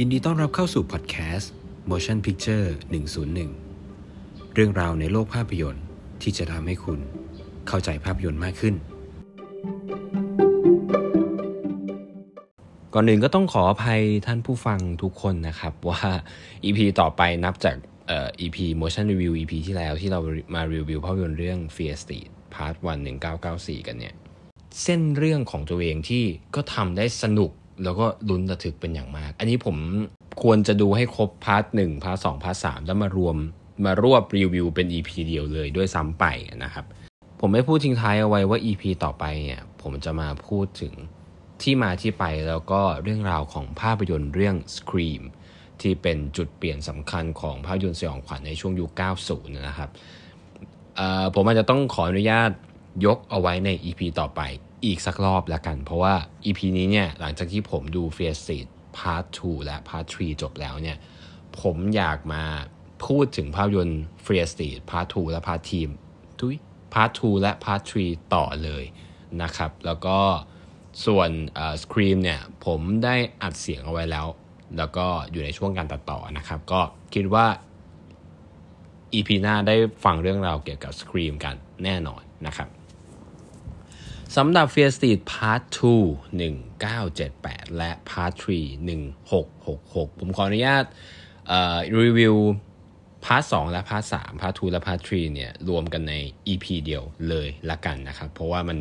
[0.00, 1.52] ยินดีต้อนรับเข้าสู่พอดแคสต์
[1.90, 2.66] Motion Picture
[3.80, 5.84] 101 เรื่องราวในโลกภาพยนตร์
[6.22, 7.00] ที่จะทำให้คุณ
[7.68, 8.74] เข้าใจภาพยนตร์มากขึ้น
[12.94, 16.00] ก่อนอื่นก็ต้องขออภัยท่านผู้ฟังทุกคนนะครับ ว่า
[16.64, 17.76] EP ต่อไปนับจาก
[18.06, 20.20] เอ่อ EP Motion Review EP ที่แล้วที่เรา
[20.54, 23.08] มารีวิวภาพยนตร์เรื่อง Fear Street Part 1
[23.42, 24.14] 1994 กันเนี่ย
[24.82, 26.24] เส้นเรื่องของตัวเองที่
[26.54, 27.52] ก็ทำได้สนุก
[27.84, 29.76] แล้วก็ลุ้นระทึกเป็นอย่างมาก อันนี้ผม
[30.42, 33.36] ควรจะดูให้ครบ part หนึ่ง part สอง part สามแล้วมารวม
[33.84, 36.24] มารวบรีวิวเป็น EP เดียวเลยด้วยซ้ำไป
[36.64, 36.84] นะครับ
[37.40, 40.94] ผมไม่พูดทิ้งท้ายเอาไว้ว่า EP ต่อไปเนี่ยผมจะมาพูดถึง
[41.62, 45.22] ที่มาที่ไปแล้วก็เรื่องราวของภาพยนตร์เรื่อง Scream
[45.80, 48.90] ที่เป็นจุดเปลี่ยนสำคัญของภาพยนตร์สยองขวัญในช่วงยุค
[49.28, 49.90] 90 นะครับ
[51.34, 52.50] ผมอาจจะต้องขออนุญาต
[53.06, 54.40] ยกเอาไว้ใน EP ต่อไป
[54.86, 56.14] อีกสักรอบแล้วกัน เพราะว่า
[56.44, 58.68] EP นี้เนี่ยหลังจากที่ผมดู Fear Street
[58.98, 60.96] Part 2 และ Part 3 จบแล้วเนี่ย
[61.60, 62.42] ผมอยากมา
[63.06, 65.62] พูดถึงภาพยนตร์ Fear Street Part 2 และ Part
[66.00, 66.56] 3ทุย
[66.94, 68.84] Part 2 และ Part 3 ต่อเลย
[69.42, 70.18] นะครับ แล้วก็
[71.06, 74.26] ส่วนเอ่อ Scream เนี่ยผมได้อัดเสียงเอาไว้แล้ว
[74.76, 76.80] แล้วก็อยู่ในช่วงการตัดต่อนะครับ ก็
[77.14, 77.46] คิดว่า
[79.14, 82.68] EP หน้าได้ฟังเรื่องราวเกี่ยวกับ Scream กันแน่นอนนะครับ
[84.34, 86.40] สำหรับ Fear Street Part 2
[86.84, 88.88] 1978 และ Part 3
[89.24, 90.84] 1666 ผมขออนุญาต
[92.00, 92.36] รีวิว
[93.24, 96.14] Part 2 และ Part 3 Part 2 และ Part 3 เนี่ย รวมกันใน
[96.48, 98.78] EP เดียวเลยละกันนะครับ เพราะว่ามัน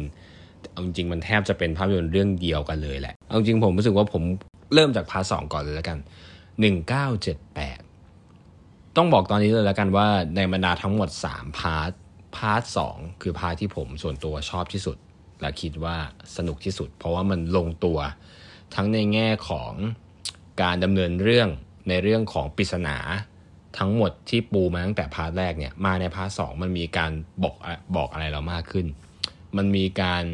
[0.72, 4.24] เอาจริงมันแทบจะเป็นภาพยนตร์เรื่องเดียวกันเลยแหละ เอาจริงผมรู้สึกว่าผม
[4.74, 5.98] เริ่มจาก Part 2 ก่อนเลยละกัน
[7.08, 11.92] 1978 ต้องบอกตอนนี้เลยล้วกันว่าในบรรดาทั้งหมด 3 part
[12.36, 14.98] part 2คือ part ที่ผมส่วนตัวชอบที่สุด
[15.41, 15.97] และคิดว่า
[16.36, 18.00] สนุกที่สุด เพราะว่ามันลงตัว
[18.75, 19.73] ทั้งในแง่ของ
[20.61, 21.50] การดำเนินเรื่อง
[21.89, 22.97] ในเรื่องของปริศนา
[23.78, 27.12] ทั้งหมดที่ปูมาตั้งแต่ part แรกเนี่ยมาใน part สองมันมีการ
[27.44, 27.56] บอก
[27.95, 28.85] บอกอะไรเรามากขึ้น
[29.57, 30.25] มันมีการ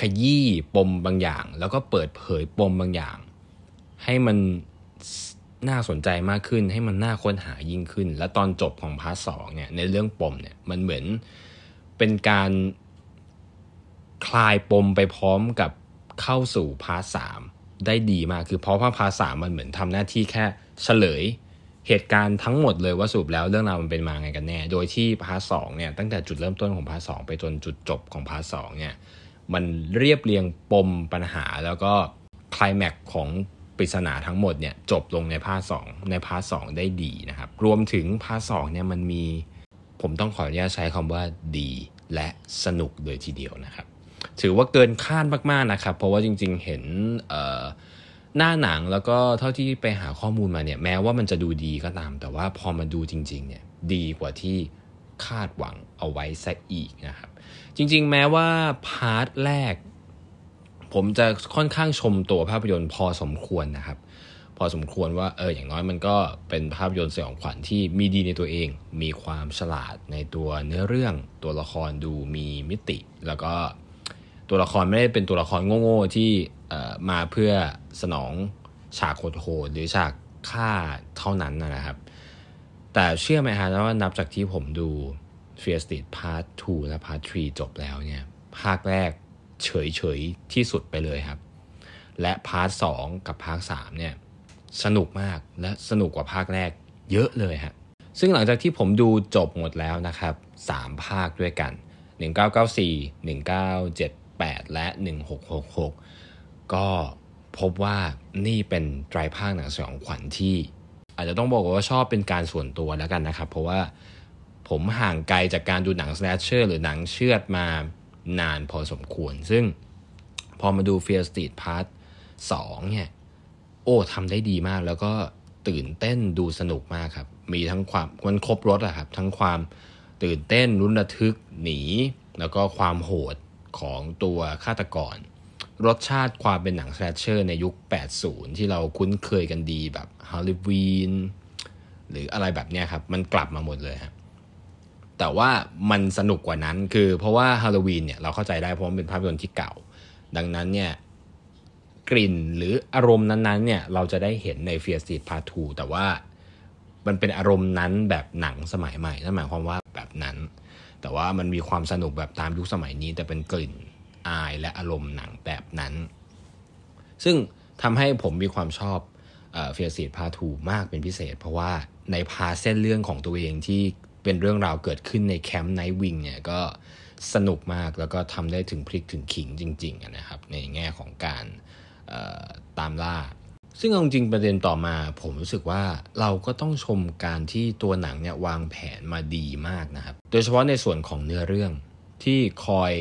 [0.00, 3.16] ขยี้ปมบางอย่าง แล้วก็เปิดเผยปมบางอย่าง
[4.04, 4.36] ให้มัน
[5.68, 11.04] น่าสนใจมากขึ้น ให้มันน่าค้นหายิ่งขึ้น และตอนจบของ part สองเนี่ยในเรื่องปมเนี่ยมันเหมือน
[11.98, 12.50] เป็นการ
[14.26, 15.70] คลายปมไปพร้อมกับ
[16.22, 17.40] เข้าสู่ part สาม
[17.86, 20.44] ได้ดีมากคือเพราะว่า part สามมันเหมือนทำหน้าที่แค่
[20.82, 21.22] เฉลย
[21.88, 28.94] เหตุการณ์ทั้งหมดเลยว่าสรุปแล้วเรื่องราวมันเป็นมาไงกันแน่ โดยที่ part สองเนี่ยตั้งแต่จุดเริ่มต้นของ part สองไปจนจุดจบของ part สองเนี่ย
[29.52, 29.64] มัน
[29.98, 31.92] เรียบเรียงปมปัญหาแล้วก็
[32.56, 33.28] คลายแม็กของ
[33.76, 39.24] ปริศนาทั้งหมดเนี่ยจบลงใน part สองใน part สองได้ดีนะครับ รวมถึง part สองเนี่ยมันมี
[40.00, 41.22] ผมต้องขออนุญาตใช้คำว่า
[41.58, 41.70] ดี
[42.14, 42.28] และ
[42.64, 43.86] สนุกเลยทีเดียวนะครับ
[44.40, 46.82] ถือว่าเกินคาดมากๆนะครับ เพราะว่าจริง ๆ เห็น
[48.36, 53.62] หน้าหนังแล้วก็เท่าที่ไปหาข้อมูลมาเนี่ยแม้ว่ามันจะดูดีก็ตาม แต่ว่าพอมาดูจริง ๆ เนี่ย
[53.92, 54.56] ดีกว่าที่
[55.26, 57.30] คาดหวังเอาไว้ซะอีกนะครับ
[57.76, 58.48] จริง ๆ แม้ว่า
[58.88, 59.74] พาร์ทแรก
[60.94, 63.98] ผมจะค่อนข้างชมตัวภาพยนตร์พอสมควรนะครับ
[64.58, 66.16] พอสมควรว่าเอออย่างน้อยมันก็
[66.48, 68.68] เป็นภาพยนตร์สยองขวัญที่มีดีในตัวเอง
[69.02, 73.54] มีความฉลาดในตัวเนื้อเรื่องตัวละครดูมีมิติ แล้วก็
[74.54, 76.30] ตัวละครไม่ได้เป็นตัวละครโง่ๆที่
[77.10, 77.52] มาเพื่อ
[78.02, 78.32] สนอง
[78.98, 80.12] ฉากโหดหรือฉาก
[80.50, 80.70] ฆ่า
[81.18, 81.96] เท่านั้นนะครับ
[82.94, 84.90] แต่เชื่อไหมฮะว่านับจากที่ผมดู
[85.62, 88.24] Fear Street Part 2 และ Part 3 จบแล้วเนี่ย
[88.60, 89.10] ภาคแรก
[89.62, 91.38] เฉยๆ ที่สุดไปเลยครับ
[92.20, 94.14] และ part 2กับ part 3เนี่ย
[94.84, 96.70] สนุกมากและสนุกกว่าภาคแรก
[97.12, 97.74] เยอะเลยฮะ
[98.18, 100.34] ซึ่งหลังจากที่ผมดูจบหมดแล้วนะครับ
[100.68, 101.72] 3 ภาคด้วยกัน
[102.38, 104.21] 1994 1978
[104.72, 104.86] และ
[105.60, 106.88] 1666 ก็
[107.58, 107.98] พบว่า
[108.46, 110.56] นี่เป็นไตรภาคหนังสยองขวัญที่
[111.16, 113.80] อาจจะต้องบอกว่าชอบเป็นการส่วนตัวแล้วกันนะครับ เพราะว่า
[114.68, 117.66] ผมห่างไกลจากการดูหนังสแลชเชอร์หรือหนังเชือดมา
[118.40, 119.64] นานพอสมควร ซึ่ง
[120.60, 121.86] พอมาดู Fear Street Part
[122.38, 123.08] 2เนี่ย
[123.84, 125.12] โอ้ทำได้ดีมากแล้วก็
[125.68, 129.58] ตื่นเต้นดูสนุกมากครับ มีทั้งความมันครบรถอะครับ ทั้งความ
[130.22, 131.80] ตื่นเต้นรุนระทึกหนี
[132.38, 133.36] แล้วก็ความโหด
[133.78, 135.16] ของตัวฆาตกร
[135.86, 137.74] รสชาติความเป็นหนังแลชเชอร์ในยุค
[138.16, 141.12] 80 ที่เราคุ้นเคยกันดีแบบฮาลิวีน
[142.10, 144.14] หรืออะไรแบบเนี้ยครับ มันกลับมาหมดเลยครับ
[145.18, 145.50] แต่ว่า
[145.90, 149.72] มันสนุกกว่านั้นคือเพราะว่าฮาโลวีนเนี่ยเราเข้าใจได้เพราะมันเป็นภาพยนตร์ที่เก่า
[150.36, 150.90] ดังนั้นเนี่ย
[152.10, 156.04] กลิ่นหรืออารมณ์นั้นๆเนี่ยเราจะได้เห็นใน Fear Street Part 2แต่ว่า
[157.06, 160.36] มันเป็นอารมณ์นั้นแบบหนังสมัยใหม่นั่นหมายความว่าแบบนั้น
[161.02, 163.74] แต่ว่ามันมีความสนุกแบบตามยุคสมัยนี้ แต่เป็นกลิ่น
[164.28, 165.94] อายและอารมณ์หนังแบบนั้น
[167.24, 167.36] ซึ่ง
[167.82, 168.98] ทำให้ผมมีความชอบ
[169.72, 171.72] เฟียสีพาทูมากเป็นพิเศษ เพราะว่า
[172.12, 173.82] ในพาเส้นเรื่องของตัวเองที่
[174.24, 176.60] เป็นเรื่องราวเกิดขึ้นในแคมป์ไนท์วิงเนี่ยก็
[177.34, 181.44] สนุกมากแล้วก็ทำได้ถึงพลิกถึงขิงจริงๆนะครับ ในแง่ของการ
[182.78, 183.16] ตามล่า
[183.80, 185.82] ซึ่งเอาจริงประเด็นต่อมาผมรู้สึกว่า
[186.20, 191.72] เราก็ต้องชมการที่ตัวหนังเนี่ยวางแผนมาดีมากนะครับ โดยเฉพาะในส่วนของเนื้อเรื่อง
[192.24, 192.92] ที่คอย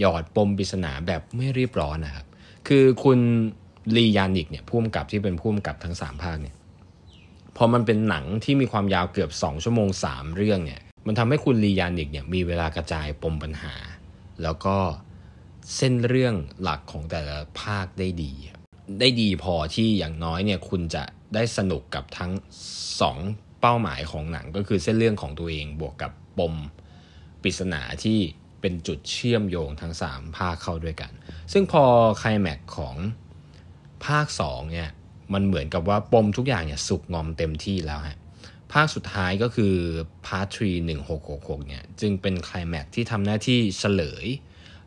[0.00, 2.26] หยอดปมปริศนาแบบไม่รีบร้อนนะครับ
[2.68, 3.18] คือคุณ
[3.96, 6.56] ลียานิกเนี่ยผู้กำกับที่เป็นผู้กำกับทั้ง 3 ภาคเนี่ย
[7.56, 13.74] พอมันเป็นหนังที่มีความยาวเกือบ 2 ชั่วโมง 3 เรื่องเนี่ยมันทำให้คุณลียานิกเนี่ยมีเวลากระจายปมปัญหา
[14.42, 14.76] แล้วก็
[15.76, 18.32] เส้นเรื่องหลักของแต่ละภาคได้ดี
[19.00, 21.02] ได้ดีพอที่อย่างน้อยเนี่ยคุณจะ
[21.34, 22.32] ได้สนุกกับทั้ง
[22.96, 26.54] 2 เป้าหมายของหนังก็คือเส้นเรื่องของตัวเองบวกกับปม
[27.42, 28.18] ปริศนาที่
[28.60, 31.12] เป็นจุดเชื่อมโยงทั้ง 3 ภาคเข้าด้วยกัน
[31.52, 31.84] ซึ่งพอ
[32.18, 32.96] ไคลแม็กของ
[34.06, 34.88] ภาค2เนี่ย
[35.34, 38.18] มันเหมือนกับว่าปมทุกอย่างเนี่ยสุกงอมเต็มที่แล้วฮะ
[38.72, 39.74] ภาคสุดท้ายก็คือ
[40.26, 44.26] part three หนึ่งหกหกหกเนี่ยจึงเป็นไคลแม็กที่ทำหน้าที่เฉลย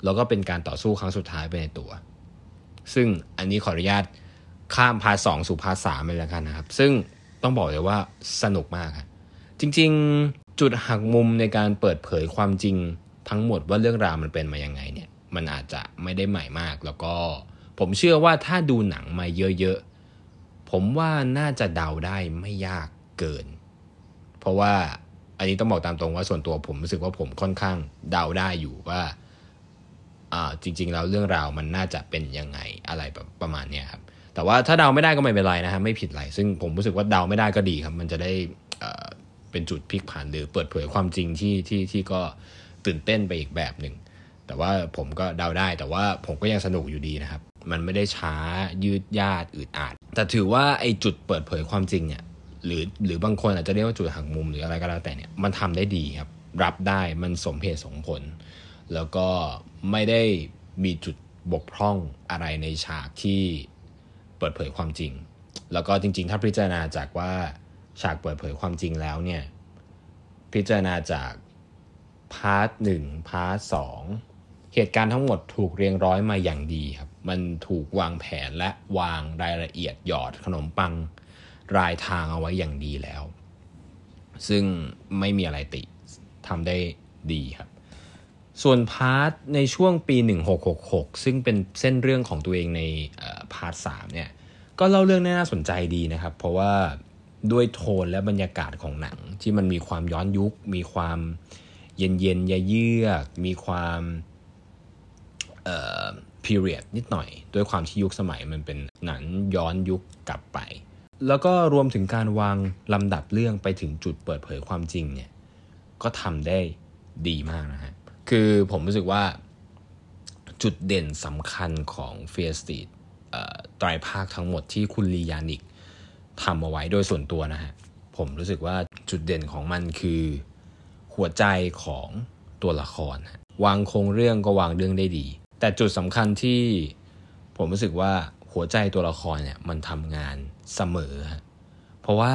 [0.03, 1.91] แล้วก็เป็นการต่อสู้ครั้งสุดท้ายไปในตัว
[2.94, 3.07] ซึ่ง
[3.38, 4.03] อันนี้ขออนุญาต
[4.75, 6.91] ข้าม part สองสู่ part สามไปแล้วกันนะครับ ซึ่ง
[7.44, 7.97] ต้องบอกเลยว่า
[8.44, 9.07] สนุกมากครับ
[9.65, 9.92] จริง
[10.25, 12.75] ๆ จุดหักมุมในการเปิดเผยความจริง
[13.30, 17.15] ทั้งหมดว่าเรื่องราวมันเป็นมายังไงเนี่ย มันอาจจะไม่ได้ใหม่มาก แล้วก็
[17.80, 19.25] ผมเชื่อว่าถ้าดูหนังมา
[19.60, 22.88] เยอะๆ ผมว่าน่าจะเดาได้ไม่ยาก
[23.19, 23.45] เกิน
[24.39, 24.74] เพราะว่า
[25.38, 27.77] อันนี้ต้องบอกตามตรงว่าส่วนตัวผมรู้สึกว่าผมค่อนข้าง
[28.12, 29.01] เดาได้อยู่ว่า
[30.33, 34.01] อ่าจริงๆแล้วเรื่องราวมันน่าจะเป็นยังไงอะไรแบบประมาณนี้ครับ
[34.33, 38.31] แต่ว่าถ้าเดาไม่ได้ก็ไม่เป็นไรนะฮะไม่ผิดอะไรซึ่งผมรู้สึกว่าเดาไม่ได้ก็ดีครับ มันจะได้
[39.53, 42.21] เป็นจุดพลิกผันหรือเปิดเผยความจริงที่ที่ที่ก็
[42.85, 43.95] ตื่นเต้นไปอีกแบบหนึ่ง
[44.47, 47.41] แต่ว่าผมก็เดาได้แต่ว่าผมก็ยังสนุกอยู่ดีนะครับ
[47.71, 48.35] มันไม่ได้ช้า
[48.83, 52.23] ยืดยาดอึดอัดแต่ถือว่าไอ้จุดเปิดเผยความจริงเนี่ย
[52.65, 56.29] หรือหรือบางคนอาจจะเรียกว่าจุดหักมุมหรืออะไรก็แล้วแต่เนี่ยมันทำได้ดีครับ
[56.63, 58.21] รับได้มันสมเหตุสมผล
[58.94, 59.27] แล้วก็
[59.91, 60.21] ไม่ได้
[60.83, 61.15] มีจุด
[61.53, 61.97] บกพร่อง
[62.31, 63.41] อะไรในฉากที่
[64.38, 65.11] เปิดเผยความจริง
[65.73, 67.33] แล้วก็จริง ๆ ถ้าพิจารณาจากว่า
[68.01, 69.43] ฉากเปิดเผยความจริงแล้วเนี่ย
[70.53, 71.31] พิจารณาจาก
[72.33, 74.01] part หนึ่งpart สอง
[74.73, 78.69] เหตุการณ์ทั้งหมดถูกเรียงร้อยมาอย่างดีครับ มันถูกวางแผนและ
[78.99, 80.93] วางรายละเอียดหยอดขนมปัง
[81.77, 83.23] รายทางเอาไว้อย่างดีแล้ว
[84.47, 84.63] ซึ่ง
[85.19, 85.81] ไม่มีอะไรติ
[86.47, 86.77] ทำได้
[87.33, 87.69] ดีครับ
[88.63, 90.17] ส่วน part ในช่วงปี
[90.69, 92.81] 1666 ซึ่งเป็นเส้นเรื่องของตัวเองใน
[93.53, 94.29] part 3เนี่ย
[94.79, 96.73] ก็เล่าเรื่องน่าสนใจดีนะครับ เพราะว่า
[97.51, 101.19] ด้วยโทนและบรรยากาศของหนัง ที่มันมีความย้อนยุค มีความ
[101.97, 104.01] เย็นเย็นยเยือกมีความ
[105.63, 106.03] เอ่อ
[106.45, 109.21] period นิดหน่อย ด้วยความที่ยุคสมัยมันเป็นหนัง
[109.55, 110.59] ย้อนยุคกลับไป
[111.27, 112.57] แล้วก็รวมถึงการวาง
[112.93, 115.29] ลำดับเรื่องไปถึงจุดเปิดเผยความจริงเนี่ย
[116.03, 116.59] ก็ทำได้
[117.27, 117.93] ดีมากนะฮะ
[118.29, 119.23] คือผมรู้สึกว่า
[120.63, 122.87] จุดเด่นสำคัญของเฟียสตีด
[123.77, 125.61] ไตรภาคทั้งหมดที่คุณลียานิก
[126.44, 127.71] ทำเอาไว้โดยส่วนตัวนะฮะ
[128.18, 128.75] ผมรู้สึกว่า
[129.09, 130.24] จุดเด่นของมันคือ
[131.15, 131.44] หัวใจ
[131.83, 132.07] ของ
[132.63, 133.18] ตัวละคร
[133.65, 135.25] วางโครงเรื่องก็วางเรื่องได้ดี
[135.59, 136.62] แต่จุดสำคัญที่
[137.57, 138.12] ผมรู้สึกว่า
[138.53, 140.38] หัวใจตัวละครเนี่ยมันทำงาน
[140.75, 141.15] เสมอ
[142.01, 142.34] เพราะว่า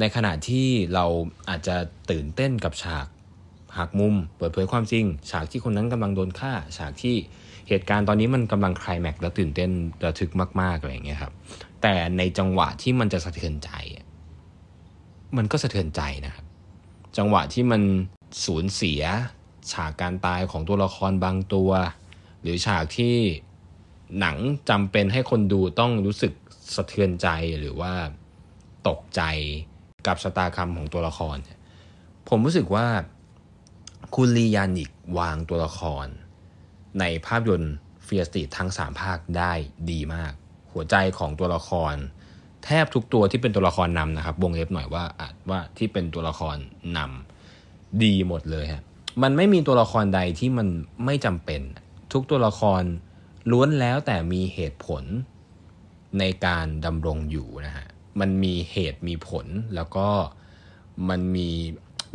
[0.00, 1.04] ในขณะที่เรา
[1.48, 1.76] อาจจะ
[2.10, 3.06] ตื่นเต้นกับฉาก
[3.78, 7.16] หักมุม เปิดเผยความจริง ฉากที่คนนั้นกำลังโดนฆ่า ฉากที่
[7.68, 9.70] เหตุการณ์ตอนนี้มันกำลังคลายแม็กและตื่นเต้น
[10.04, 11.32] ระทึกมากๆอะไรอย่างเงี้ยครับ
[11.82, 13.70] แต่ในจังหวะที่มันจะสะเทือนใจ
[15.36, 16.44] มันก็สะเทือนใจนะครับ
[17.16, 17.82] จังหวะที่มัน
[18.44, 19.02] สูญเสีย
[19.72, 21.70] ฉากการตายของตัวละครบางตัว
[22.42, 23.16] หรือฉากที่
[24.20, 24.36] หนัง
[24.70, 26.32] จำเป็นให้คนดูต้องรู้สึก
[26.74, 27.28] สะเทือนใจ
[27.58, 27.92] หรือว่า
[28.88, 29.22] ตกใจ
[30.06, 31.36] กับชะตากรรมของตัวละคร
[32.28, 32.86] ผมรู้สึกว่า
[34.14, 36.06] คุณลียานิกวางตัวละคร
[37.00, 39.52] ในภาพยนตร์เฟียสติทั้งสามภาคได้
[39.90, 40.32] ดีมาก
[40.76, 41.94] หัวใจของตัวละคร
[42.64, 46.56] แทบทุกตัวที่เป็นตัวละครนำนะครับวงเล็บหน่อยว่าอาจว่าที่เป็นตัวละคร
[46.96, 48.82] นำดีหมดเลยฮะ
[49.22, 50.68] มันไม่มีตัวละครใดที่มัน
[51.04, 51.60] ไม่จำเป็น
[52.12, 52.82] ทุกตัวละคร
[53.50, 55.02] ล้วนแล้วแต่มีเหตุผล
[56.18, 57.86] ในการดำรงอยู่นะฮะ
[58.20, 60.08] มันมีเหตุมีผลแล้วก็
[61.08, 61.50] มันมี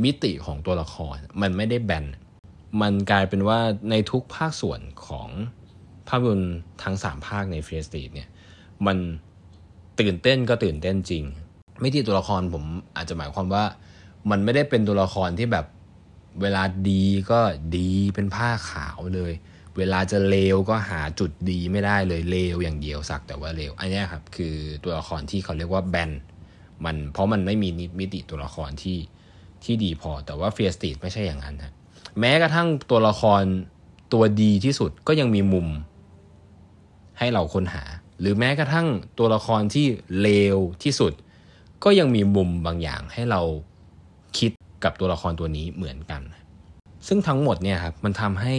[0.03, 2.05] มิติของตัวละคร มันไม่ได้แบน
[2.81, 5.29] มันกลายเป็นว่าในทุกภาคส่วนของ
[6.07, 8.29] ภาพยนตร์ทั้งสามภาคในเฟสตีเนี่ย
[8.87, 8.97] มัน
[9.99, 11.23] ตื่นเต้นก็ตื่นเต้นจริง
[11.79, 12.63] ไม่ที่ตัวละครผม
[12.95, 13.63] อาจจะหมายความว่า
[14.29, 15.65] มันไม่ได้เป็นตัวละครที่แบบ
[16.41, 17.39] เวลาดีก็
[17.77, 19.33] ดีเป็นผ้าขาวเลย
[19.77, 26.11] เวลาจะเลวก็หาจุดดีไม่ได้เลยเลวอย่างเดียวสักแต่ว่าเลวอันนี้ครับคือตัวละครที่เขาเรียกว่าแบน
[26.85, 27.69] มันเพราะมันไม่มี
[27.99, 28.97] มิติตัวละครที่
[29.63, 31.73] ที่ดีพอแต่ว่าเฟียสตีดไม่ใช่อย่างนั้นฮะ
[32.19, 33.41] แม้กระทั่งตัวละคร
[34.13, 35.67] ตัวดีที่สุดก็ยังมีมุม
[37.19, 37.83] ให้เราค้นหา
[38.21, 38.87] หรือแม้กระทั่ง
[39.17, 39.85] ตัวละครที่
[40.21, 41.13] เลวที่สุด
[41.83, 43.41] ก็ยังมีมุมบางอย่างให้เรา
[44.37, 44.51] คิด
[44.83, 46.21] กับตัวละครตัวนี้เหมือนกัน
[47.07, 48.55] ซึ่งทั้งหมดเนี่ยครับมันทำให้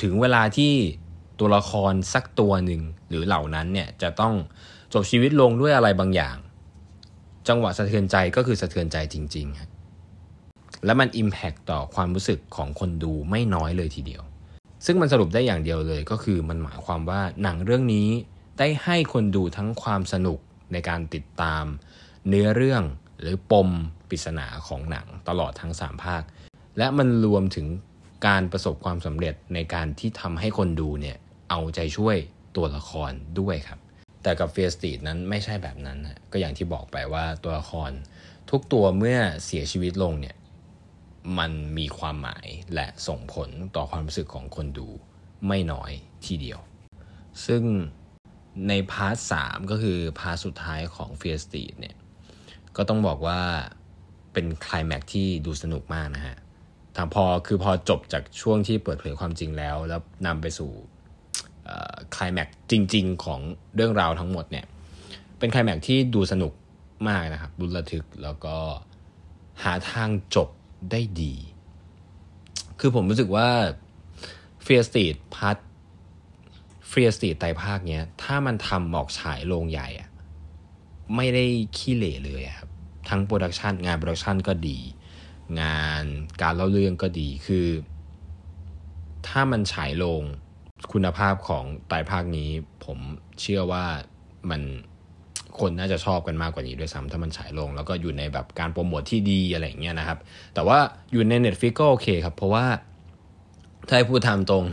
[0.00, 0.72] ถึงเวลาที่
[1.40, 4.34] ตัวละครสักตัวหนึ่งหรือเหล่านั้นเนี่ยจะต้อง
[4.92, 6.36] จบชีวิตลงด้วยอะไรบางอย่าง
[7.48, 9.70] จังหวะสะเทือนใจก็คือสะเทือนใจจริงๆครับ
[10.84, 14.22] และมันอิมแพคต่อความรู้สึกของคนดูไม่น้อยเลยทีเดียว
[14.86, 18.08] ซึ่งมันสรุปได้อย่างเดียวเลยก็คือมันหมายความว่าหนังเรื่องนี้
[18.58, 20.38] ได้ให้คนดูทั้งความสนุก
[20.72, 21.64] ในการติดตาม
[22.28, 22.82] เนื้อเรื่อง
[23.20, 23.68] หรือปม
[24.08, 26.22] ปริศนาของหนังตลอดทั้ง 3 ภาค
[26.78, 27.66] และมันรวมถึง
[28.26, 31.16] การประสบความสำเร็จในการที่ทำให้คนดูเนี่ย
[31.50, 32.16] เอาใจช่วย
[32.56, 33.78] ตัวละครด้วยครับ
[34.22, 37.90] แต่กับ Fear Street นั้นไม่ใช่แบบนั้นนะก็อย่างที่บอกไปว่าตัวละคร
[38.50, 40.36] ทุกตัวเมื่อเสียชีวิตลงเนี่ย
[41.38, 44.88] มันมีความหมายและส่งผลต่อความรู้สึกของคนดู
[45.46, 45.90] ไม่น้อย
[46.26, 46.58] ทีเดียว
[47.46, 47.62] ซึ่ง
[48.68, 49.32] ใน part สาม
[49.70, 51.96] ก็คือ part สุดท้ายของ Fear Street เนี่ย
[52.76, 53.40] ก็ต้องบอกว่า
[54.32, 56.36] เป็นคลายแม็กที่ดูสนุกมากนะฮะ
[56.96, 60.70] ทางพอคือพอจบจากช่วงที่เปิดเผยความจริงแล้ว แล้วนำไปสู่
[62.16, 63.40] คลายแม็กจริง ๆ ของ
[63.74, 64.66] เรื่องราวทั้งหมดเนี่ย
[65.38, 66.52] เป็นคลายแม็กที่ดูสนุก
[67.08, 68.56] มากนะครับดูระทึกแล้วก็
[69.62, 70.48] หาทางจบ
[70.90, 71.34] ได้ดี
[72.80, 73.48] คือผมรู้สึกว่า
[74.62, 75.56] เฟียสตีดพัท
[76.92, 80.10] ฟรีสตีดไตภาคเนี้ย ถ้ามันทำออกฉายโรงใหญ่อะ
[81.16, 81.44] ไม่ได้
[81.76, 82.68] ขี้เหร่เลยครับ
[83.08, 84.78] ทั้ง production งาน production ก็ดี
[85.60, 86.04] งาน
[86.42, 87.66] การเล่าเรื่องก็ดีคือ
[89.28, 90.22] ถ้ามันฉายโรง
[90.92, 92.50] คุณภาพของไตรภาคนี้
[92.84, 92.98] ผม
[93.40, 93.84] เชื่อว่า
[94.50, 94.62] มัน
[95.60, 100.18] คนน่าจะชอบกันมากกว่านี้ด้วยซ้ำถ้ามันฉายโรง แล้วก็อยู่ในแบบการโปรโมทที่ดีอะไรอย่างเงี้ยนะครับ
[100.54, 100.78] แต่ว่า
[101.12, 102.66] อยู่ใน Netflix ก็โอเคครับ เพราะว่า
[103.88, 104.64] ถ้าพูดตามตรง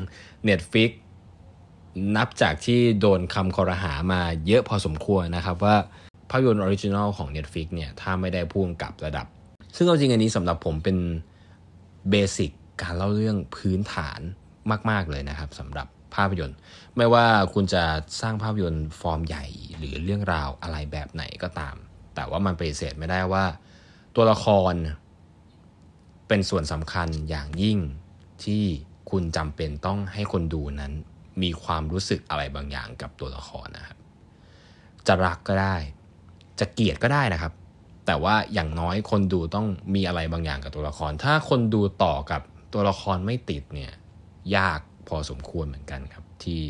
[0.50, 0.90] Netflix
[2.18, 5.75] นับจากที่โดนคำครหามาเยอะพอสมควรนะครับว่า
[6.29, 9.25] ภาพยนตร์ original ของ Netflix เนี่ยถ้าไม่ได้ผู้กำกับระดับ
[9.75, 10.98] ซึ่งเอาจริงอันนี้สำหรับผมเป็น
[12.10, 12.51] basic
[12.82, 14.20] การเล่าเรื่องพื้นฐาน
[14.89, 16.58] มาก ๆ เลยนะครับสำหรับภาพยนตร์
[16.98, 17.84] ไม่ว่าคุณจะ
[18.22, 19.46] สร้างภาพยนตร์ฟอร์มใหญ่
[19.77, 21.75] หรือเรื่องราวอะไรแบบไหนก็ตาม
[22.15, 23.46] แต่ว่ามันปฏิเสธไม่ได้ว่า
[24.15, 24.74] ตัวละคร
[26.27, 27.79] เป็นส่วนสำคัญอย่างยิ่ง
[28.44, 28.63] ที่
[29.12, 30.94] คุณจำเป็นต้องให้คนดูนั้น
[31.41, 33.98] มีความรู้สึกอะไรบางอย่างกับตัวละครนะครับ
[35.08, 35.75] จะรักก็ได้
[36.60, 37.53] จะเกลียดก็ได้นะครับ
[38.05, 42.41] แต่ว่าอย่างน้อยคนดูต้องมีอะไรบางอย่างกับตัวละคร ถ้าคนดูต่อกับ
[42.74, 43.91] ตัวละครไม่ติดเนี่ย
[44.55, 46.63] ยากพอสมควรเหมือนกันครับ ที่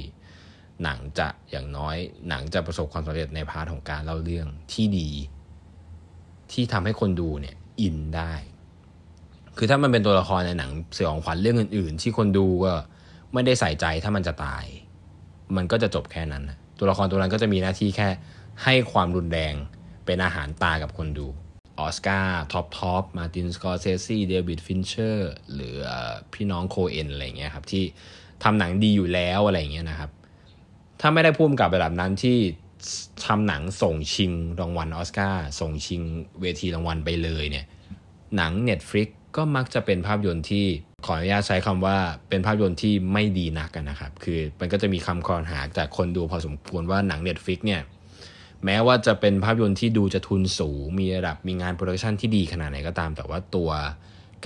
[0.83, 1.97] หนังจะอย่างน้อย
[2.29, 5.09] หนังจะประสบความสำเร็จในพาร์ทของการเล่าเรื่องที่ดี
[6.51, 8.33] ที่ทำให้คนดูเนี่ยอินได้
[9.57, 12.73] คือถ้ามันเป็นตัวละครในหนังสือของขวัญเรื่องอื่น ๆ ที่คนดูก็
[13.33, 14.65] ไม่ได้ใส่ใจถ้ามันจะตาย
[15.55, 16.43] มันก็จะจบแค่นั้น
[16.77, 18.09] ตัวละครตัวนั้นก็จะมีหน้าที่แค่
[18.63, 19.53] ให้ความรุนแรง
[20.05, 21.27] เป็นอาหารตากับคนดู
[21.79, 25.75] ออสการ์ top top Martin Scorsese David Fincher หรือ
[26.33, 27.83] พี่น้อง Coen อะไรเงี้ยครับที่
[28.43, 30.11] ทำหนังดีอยู่แล้วอะไรเงี้ยนะครับ
[31.01, 32.37] ถ้าไม่ได้ผู้กำกับระดับนั้นที่
[33.25, 36.01] ทำหนังส่งชิงรางวัลออสการ์ส่งชิง
[36.41, 37.65] เวทีรางวัลไปเลยเนี่ย
[38.35, 40.65] หนัง Netflix ก็มักจะเป็นภาพยนตร์ที่
[41.05, 41.97] ขออนุญาตใช้คำว่า
[42.29, 47.81] เป็นภาพยนตร์ที่ไม่ดีนักนะครับ คือมันก็จะมีคำครหาจากคนดูพอสมควรว่าหนัง Netflix เนี่ย
[48.65, 53.69] แม้ว่าจะเป็นภาพยนตร์ที่ดูจะทุนสูง มีระดับมีงาน production ที่ดีขนาดไหนก็ตาม แต่ว่าตัว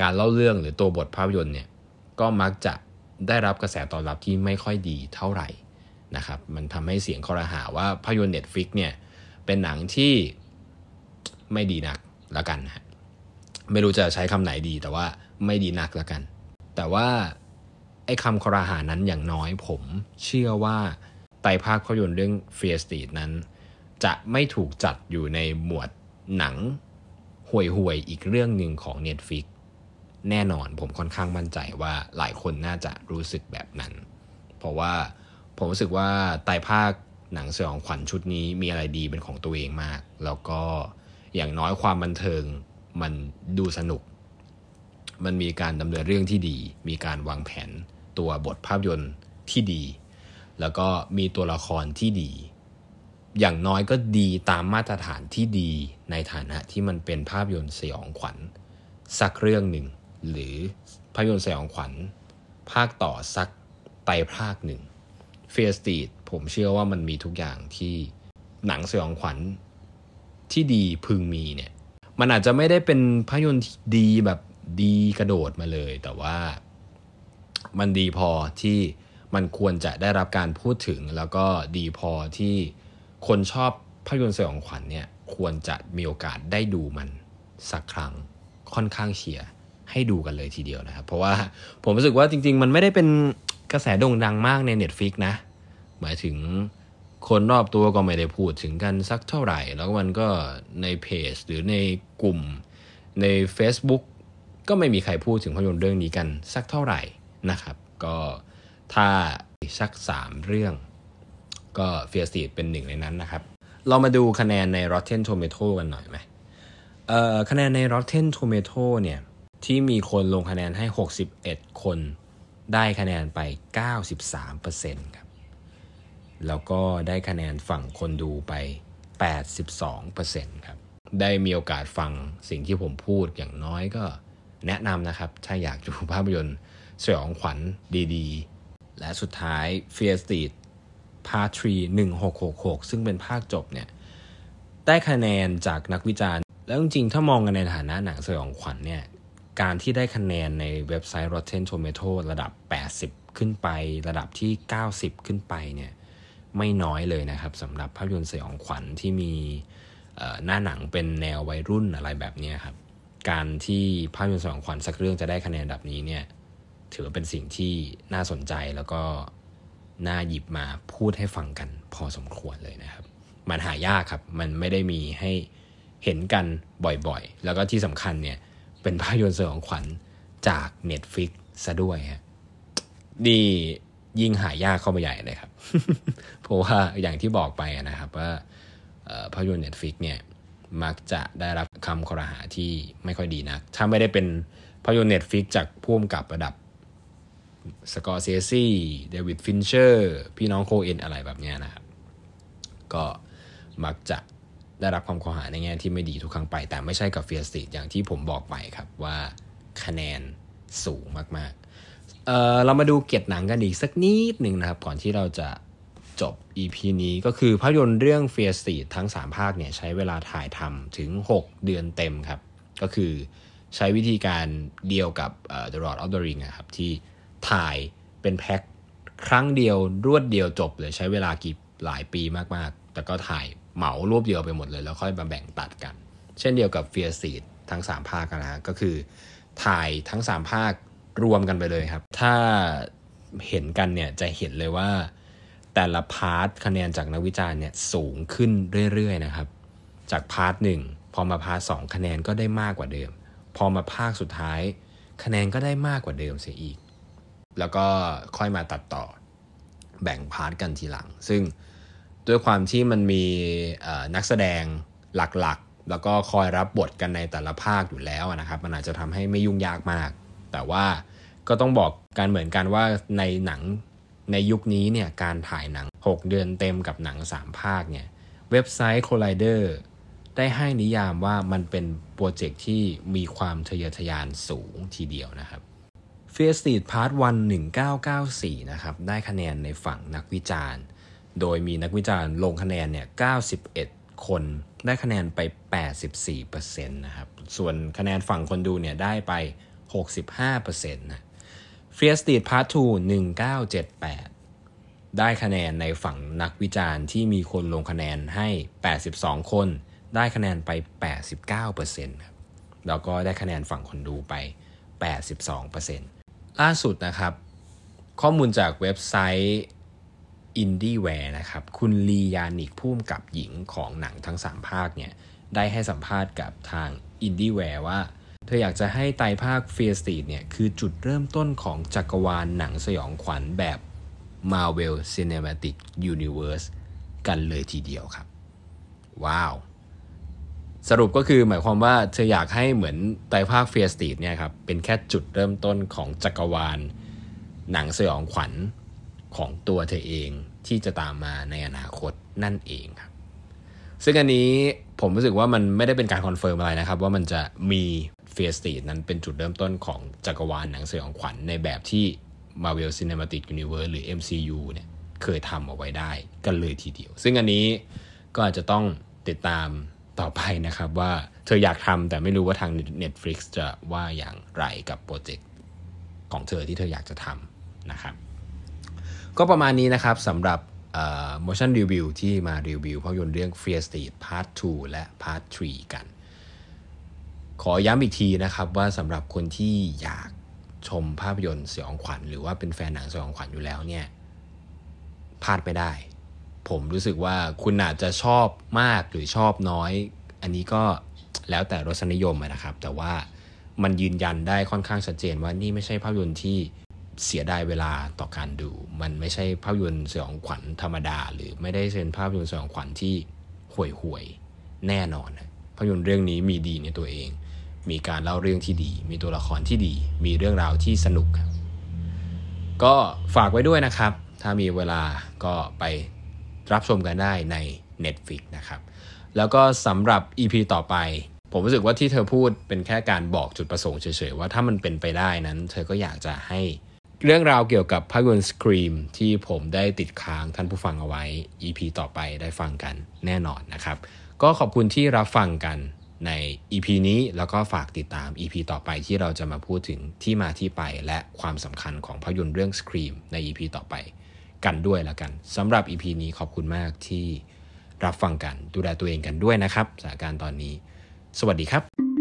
[0.02, 1.68] การเล่าเรื่องหรือตัวบทภาพยนตร์เนี่ย
[2.20, 2.74] ก็มักจะ
[3.28, 5.48] ได้รับกระแสตอบรับที่ไม่ค่อยดีเท่าไหร่
[6.16, 8.92] นะครับ มันทำให้เสียงครหาว่าภาพยนตร์ Netflix เนี่ย
[9.46, 10.14] เป็นหนังที่
[11.54, 12.00] ไม่ดีนัก
[12.38, 12.84] ละกันฮะ
[13.72, 15.06] ไม่รู้จะใช้คำไหนดีแต่ว่า
[15.46, 16.22] ไม่ดีนักละกัน
[16.76, 17.08] แต่ว่า
[18.06, 19.82] ไอ้คำครหานั้นอย่างน้อยผม
[20.24, 20.78] เชื่อว่า
[21.42, 23.32] ไตรภาคภาพยนตร์เรื่อง Fear Street นั้น
[24.04, 25.90] จะไม่ถูกจัดอยู่ในหมวด
[26.38, 26.56] หนัง
[27.50, 29.46] ห่วยๆอีกเรื่องหนึ่งของ Netflix
[30.30, 33.94] แน่นอนผมค่อนข้างมั่นใจว่าหลายคนน่าจะรู้สึกแบบนั้น
[34.58, 34.94] เพราะว่า
[35.58, 36.10] ผมรู้สึกว่า
[36.46, 36.92] ไตภาค
[37.34, 40.62] หนังสยองขวัญชุดนี้มีอะไรดีเป็นของตัวเองมาก แล้วก็
[41.36, 42.44] อย่างน้อยความบันเทิง
[43.02, 43.14] มัน
[43.58, 44.02] ดูสนุก
[45.26, 47.70] มันมีการดำเนินเรื่องที่ดี มีการวางแผน
[48.18, 49.12] ตัวบทภาพยนตร์
[49.52, 49.84] ที่ดี
[50.60, 52.32] แล้วก็มีตัวละครที่ดี
[53.40, 55.72] อย่างน้อยก็ดีตามมาตรฐานที่ดี
[56.12, 58.38] ในฐานะที่มันเป็นภาพยนตร์สยองขวัญ
[59.20, 59.88] สักเรื่องหนึ่ง
[60.30, 60.56] หรือ
[61.14, 61.92] ภาพยนตร์สยองขวัญ
[62.72, 63.50] ภาคต่อสัก
[64.06, 64.82] ไตรภาคหนึ่ง
[65.52, 67.96] เฟียสตีดผมเชื่อว่ามันมีทุกอย่างที่
[68.68, 69.38] หนังสยองขวัญ
[70.52, 71.72] ที่ดีพึงมีเนี่ย
[72.20, 74.40] มันอาจจะไม่ได้เป็นภาพยนตร์ที่ดีแบบ
[74.82, 76.38] ดีกระโดดมาเลย แต่ว่า
[77.80, 78.30] มันดีพอ
[78.62, 78.80] ที่
[79.36, 81.46] มันควรจะได้รับการพูดถึง แล้วก็
[81.78, 82.56] ดีพอที่
[83.28, 83.72] คนชอบ
[84.06, 87.10] ภาพยนตร์สยองขวัญเนี่ยควรจะมีโอกาสได้ดูมัน
[87.72, 88.14] สักครั้ง
[88.74, 89.48] ค่อนข้างเชียร์
[89.92, 91.34] ให้ดูกันเลยทีเดียวนะครับ เพราะว่า
[91.84, 93.08] ผมรู้สึกว่าจริง ๆ มันไม่ได้เป็น
[93.72, 95.34] กระแสโด่งดังมากใน Netflix นะ
[96.02, 96.38] หมายถึง
[97.28, 100.28] คนรอบตัวก็ไม่ได้พูดถึงกันสักเท่าไหร่ แล้วมันก็
[100.82, 101.76] ในเพจหรือใน
[102.22, 102.40] กลุ่ม
[103.22, 103.26] ใน
[103.58, 104.04] Facebook
[104.68, 107.02] ก็ไม่มีใครพูดถึงภาพยนตร์เรื่องนี้กันสักเท่าไหร่
[107.52, 108.18] นะครับ ก็
[108.94, 109.08] ถ้า
[109.80, 110.74] สักสามเรื่อง
[111.78, 113.42] ก็เฟียสตีดเป็นหนึ่งในนั้นนะครับ
[113.88, 116.18] เรามาดูคะแนนใน Rotten Tomato กันหน่อยไหม
[117.08, 119.20] เอ่อคะแนนใน Rotten Tomato เนี่ย
[119.66, 120.86] ที่มีคนลงคะแนนให้
[121.34, 122.00] 61 คน
[122.74, 123.40] ได้คะแนนไป
[124.08, 125.28] 93%ครับ
[126.48, 128.54] แล้วก็ได้คะแนนฝั่งคนดูไป
[129.40, 130.78] 82%ครับ
[131.20, 132.12] ได้มีโอกาสฟัง
[132.50, 134.04] สิ่งที่ผมพูดอย่างน้อยก็
[134.68, 136.58] แนะนำนะครับ ถ้าอยากดูภาพยนตร์
[137.04, 137.58] สยองขวัญ
[138.16, 139.66] ดีๆ และสุดท้าย
[139.96, 140.52] Fear Street
[141.28, 143.88] Part 3 1666 ซึ่งเป็นภาคจบเนี่ย
[144.88, 149.04] ได้คะแนนจากนักวิจารณ์ แล้วจริงๆ ถ้ามองกันในฐานะหนังสยองขวัญเนี่ย
[149.62, 152.52] การที่ได้คะแนนในเว็บไซต์ Rotten Tomato ระดับ
[152.96, 153.68] 80 ขึ้นไป
[154.08, 154.52] ระดับที่
[154.90, 155.92] 90 ขึ้นไปเนี่ย
[156.58, 159.34] ไม่น้อยเลยนะครับสำหรับภาพยนตร์สยองขวัญที่มี
[160.46, 162.76] หน้าหนังเป็นแนววัยรุ่นอะไรแบบนี้ครับ
[163.30, 163.84] การที่
[164.16, 166.24] ภาพยนตร์สยองขวัญสักเรื่องจะได้คะแนนแบบนี้เนี่ย
[166.94, 167.74] ถือว่าเป็นสิ่งที่
[168.14, 169.02] น่าสนใจแล้วก็
[170.08, 173.04] น่าหยิบมาพูดให้ฟังกันพอสมควรเลยนะครับ
[173.50, 175.32] มันหายากครับ มันไม่ได้มีให้
[176.04, 176.46] เห็นกัน
[177.08, 178.38] บ่อยๆ แล้วก็ที่สำคัญเนี่ย
[178.84, 179.84] เป็นภาพยนตร์สยองขวัญ
[180.48, 181.32] จาก Netflix
[181.66, 182.22] ซะด้วยฮะ
[183.28, 183.46] นี่
[184.22, 185.52] ยิ่งหายากเข้าไปใหญ่เลยครับ
[186.42, 188.30] เพราะว่าอย่างที่บอกไปนะครับว่า
[189.34, 190.20] ภาพยนตร์ Netflix เนี่ย
[190.84, 192.72] มักจะได้รับคำครหาที่
[193.06, 194.26] ไม่ค่อยดีนะถ้าไม่ได้เป็น
[194.84, 196.54] ภาพยนตร์ Netflix จากผู้กำกับระดับ
[197.94, 201.84] Scorsese David Fincher พี่น้อง Coen อะไรแบบนี้นะครับ
[202.94, 203.04] ก็
[203.86, 204.18] มักจะ
[204.82, 209.18] ได้รับความข้อหาในแง่ที่ไม่ดีทุกครั้งไป แต่ไม่ใช่กับ Fear Street อย่างที่ผมบอกไปครับว่า
[209.84, 210.22] คะแนน
[210.86, 211.06] สูง
[211.38, 215.48] มากๆเเรามาดูเกียรติหนังกันอีกสักนิดหนึ่งนะครับ ก่อนที่เราจะ
[216.22, 222.40] จบ EP นี้ก็คือภาพยนตร์เรื่องเฟียสติทั้ง 3 ภาคเนี่ยใช้เวลาถ่ายทำถึง 6 เดือนเต็มครับ
[222.82, 223.14] ก็คือ
[223.76, 224.46] ใช้วิธีการ
[224.90, 225.32] เดียวกับ
[225.74, 226.92] The Lord of the Ring ครับ ที่
[227.52, 227.76] ถ่าย
[228.22, 228.62] เป็นแพ็ค
[229.28, 232.22] ครั้งเดียวรวดเดียวจบเลยใช้เวลากี่หลายปี
[232.56, 233.46] มากๆ แต่ก็ถ่าย
[233.76, 235.96] เหมารวบเดียวไปหมดเลย แล้วค่อยมาแบ่งตัดกัน
[236.40, 238.96] เช่นเดียวกับเฟียร์ซีดทั้ง 3 ภาคนะก็คือ
[239.64, 240.74] ถ่ายทั้ง 3 ภาค
[241.24, 242.34] รวมกันไปเลยครับ ถ้า
[243.48, 244.90] เห็นกันเนี่ยจะเห็นเลยว่า
[245.76, 248.52] แต่ละ part คะแนนจากนักวิจารณ์เนี่ยสูงขึ้น
[248.94, 249.48] เรื่อยๆนะครับ
[250.12, 250.82] จาก part หนึ่ง
[251.14, 253.12] พอมา part สองคะแนนก็ได้มากกว่าเดิม
[253.58, 254.62] พอมาภาคสุดท้าย
[255.24, 256.78] คะแนนก็ได้มากกว่าเดิมเสียอีก
[257.60, 257.86] แล้วก็
[258.38, 259.06] ค่อยมาตัดต่อ
[260.04, 261.42] แบ่ง part กันทีหลัง ซึ่ง
[262.28, 263.24] ด้วยความที่มันมี
[264.16, 264.64] นักแสดง
[265.16, 270.10] หลักๆ แล้วก็คอยรับบทกันในแต่ละภาคอยู่แล้วนะครับ มันอาจจะทำให้ไม่ยุ่งยากมาก
[270.52, 270.86] แต่ว่า
[271.48, 272.84] ก็ต้องบอกกันเหมือนกันว่า
[273.18, 273.62] ในหนัง
[274.32, 278.08] ในยุคนี้เนี่ยการถ่ายหนัง 6 เดือนเต็มกับหนัง 3 ภาคเนี่ย
[278.52, 279.62] เว็บไซต์ Collider
[280.38, 282.84] ได้ให้นิยามว่ามันเป็นโปรเจกต์ที่
[283.16, 285.62] มีความทะเยอทะยานสูงทีเดียวนะครับ
[286.36, 287.52] f a c e t Part 1
[288.12, 290.84] 1994 นะครับ ได้คะแนนในฝั่งนักวิจารณ์
[291.40, 293.08] โดยมีนักวิจารณ์ลงคะแนนเนี่ย
[293.66, 294.44] 91 คน
[294.86, 295.40] ได้คะแนนไป
[296.14, 299.34] 84%นะครับ ส่วนคะแนนฝั่งคนดูเนี่ยได้ไป
[300.14, 301.22] 65%นะ
[301.98, 302.76] f a c e t Part 2
[303.92, 308.48] 1978ได้คะแนนในฝั่งนักวิจารณ์ที่มีคนลงคะแนนให้
[309.00, 309.68] 82 คน
[310.16, 310.72] ได้คะแนนไป
[311.48, 312.36] 89%ครับ
[312.88, 314.34] แล้วก็ได้คะแนนฝั่งคนดูไป
[315.28, 317.34] 82%ล่าสุดนะครับ
[318.22, 319.62] ข้อมูลจากเว็บไซต์
[320.64, 325.14] IndieWare นะครับ คุณลียานิกผู้กำกับหญิงของหนังทั้ง 3 ภาคเนี่ย
[325.56, 326.90] ได้ให้สัมภาษณ์กับทาง
[327.28, 328.00] IndieWare ว่า
[328.46, 333.80] เธออยากจะให้ไตภาค Fear Street เนี่ยคือจุดเริ่มต้นของจักรวาลหนังสยองขวัญแบบ
[334.52, 335.76] Marvel Cinematic
[336.14, 336.66] Universe
[337.28, 338.28] กันเลยทีเดียวครับ
[339.26, 339.54] ว้าว
[340.90, 342.98] สรุปก็คือหมายความว่าเธออยากให้เหมือน
[343.30, 346.80] ไตรภาคเฟียสตีดเนี่ยครับเป็นแค่จุดเริ่มต้นของจักรวาล
[347.72, 348.52] หนังสยองขวัญ
[349.36, 350.30] ของตัวเธอเอง
[350.68, 352.12] ที่จะตามมาในอนาคต
[352.44, 353.12] นั่นเองครับ
[354.04, 354.50] ซึ่งอันนี้
[355.02, 357.84] ผมรู้สึกว่ามันไม่ได้เป็นการ confirm อะไรนะครับ ว่ามันจะมี
[358.34, 362.06] Fear Street นั้นเป็นจุดเริ่มต้นของจักรวาลหนังสยองขวัญในแบบที่
[362.64, 364.88] Marvel Cinematic Universe หรือ MCU เนี่ย
[365.24, 366.12] เคยทำเอาไว้ได้
[366.46, 367.66] กันเลยทีเดียว ซึ่งอันนี้
[368.36, 368.84] ก็อาจจะต้อง
[369.30, 369.68] ติดตาม
[370.20, 371.12] ต่อไปนะครับว่า
[371.46, 372.72] เธออยากทำแต่ไม่รู้ว่าทาง
[373.04, 375.48] Netflix จะว่าอย่างไรกับโปรเจกต์
[376.32, 378.16] ของเธอที่เธออยากจะทำนะครับ
[379.38, 380.60] ก็ประมาณนี้นะครับสำหรับ
[381.46, 386.06] motion review ที่มารีวิวภาพยนตร์เรื่อง Fear Street Part 2 และ Part 3 กัน
[387.62, 390.30] ขอย้ำอีกทีนะครับว่าสำหรับคนที่อยาก
[390.88, 394.06] ชมภาพยนตร์สยองขวัญหรือว่าเป็นแฟนหนังสยองขวัญอยู่แล้วเนี่ย
[395.44, 395.92] พลาดไม่ได้
[396.70, 398.48] ผมรู้สึกว่าคุณอาจจะชอบ
[398.80, 399.92] มากหรือชอบน้อย
[400.42, 400.84] อันนี้ก็
[401.50, 403.14] แล้วแต่รสนิยมนะครับ แต่ว่า
[403.84, 406.58] มันยืนยันได้ค่อนข้างชัดเจนว่านี่ไม่ใช่ภาพยนตร์ที่
[407.26, 413.16] เสียดายเวลาต่อการดู มันไม่ใช่ภาพยนตร์สยองขวัญธรรมดา หรือไม่ได้เป็นภาพยนตร์สยองขวัญที่
[413.74, 414.24] ห่วยห่วย
[414.88, 415.30] แน่นอน
[415.76, 417.30] ภาพยนตร์เรื่องนี้มีดีในตัวเอง
[417.90, 419.94] มีการเล่าเรื่องที่ดี มีตัวละครที่ดี
[420.26, 421.50] มีเรื่องราวที่สนุกครับ
[422.84, 422.96] ก็
[423.36, 425.02] ฝากไว้ด้วยนะครับ ถ้ามีเวลา
[425.44, 425.84] ก็ไป
[426.72, 427.58] รับชมกันได้ใน
[428.06, 428.82] Netflix นะครับ
[429.38, 430.96] แล้วก็สำหรับ EP ต่อไป
[431.52, 436.62] ผมรู้สึกว่าที่เธอพูดเป็นแค่การบอกจุดประสงค์เฉยๆ ว่าถ้ามันเป็นไปได้นั้น เธอก็อยากจะให้
[437.26, 441.24] เรื่องราวเกี่ยวกับภาพยนตร์สครีมที่ผมได้ติดค้างท่านผู้ฟังเอาไว้
[441.64, 443.98] EP ต่อไปได้ฟังกันแน่นอนนะครับ
[444.42, 445.78] ก็ขอบคุณที่รับฟังกัน
[446.28, 446.32] ใน
[446.72, 453.96] EP นี้แล้วก็ฝากติดตาม EP ต่อไปที่เราจะมาพูดถึงที่มาที่ไปและความสำคัญของภาพยนตร์เรื่อง Scream ใน EP ต่อไป
[454.66, 457.28] กันด้วยแล้วกันสำหรับ EP นี้ขอบคุณมากที่
[458.06, 460.74] รับฟังกันดูแลตัวเองกันด้วยนะครับสถานการณ์ตอนนี้
[461.40, 462.13] สวัสดีครับ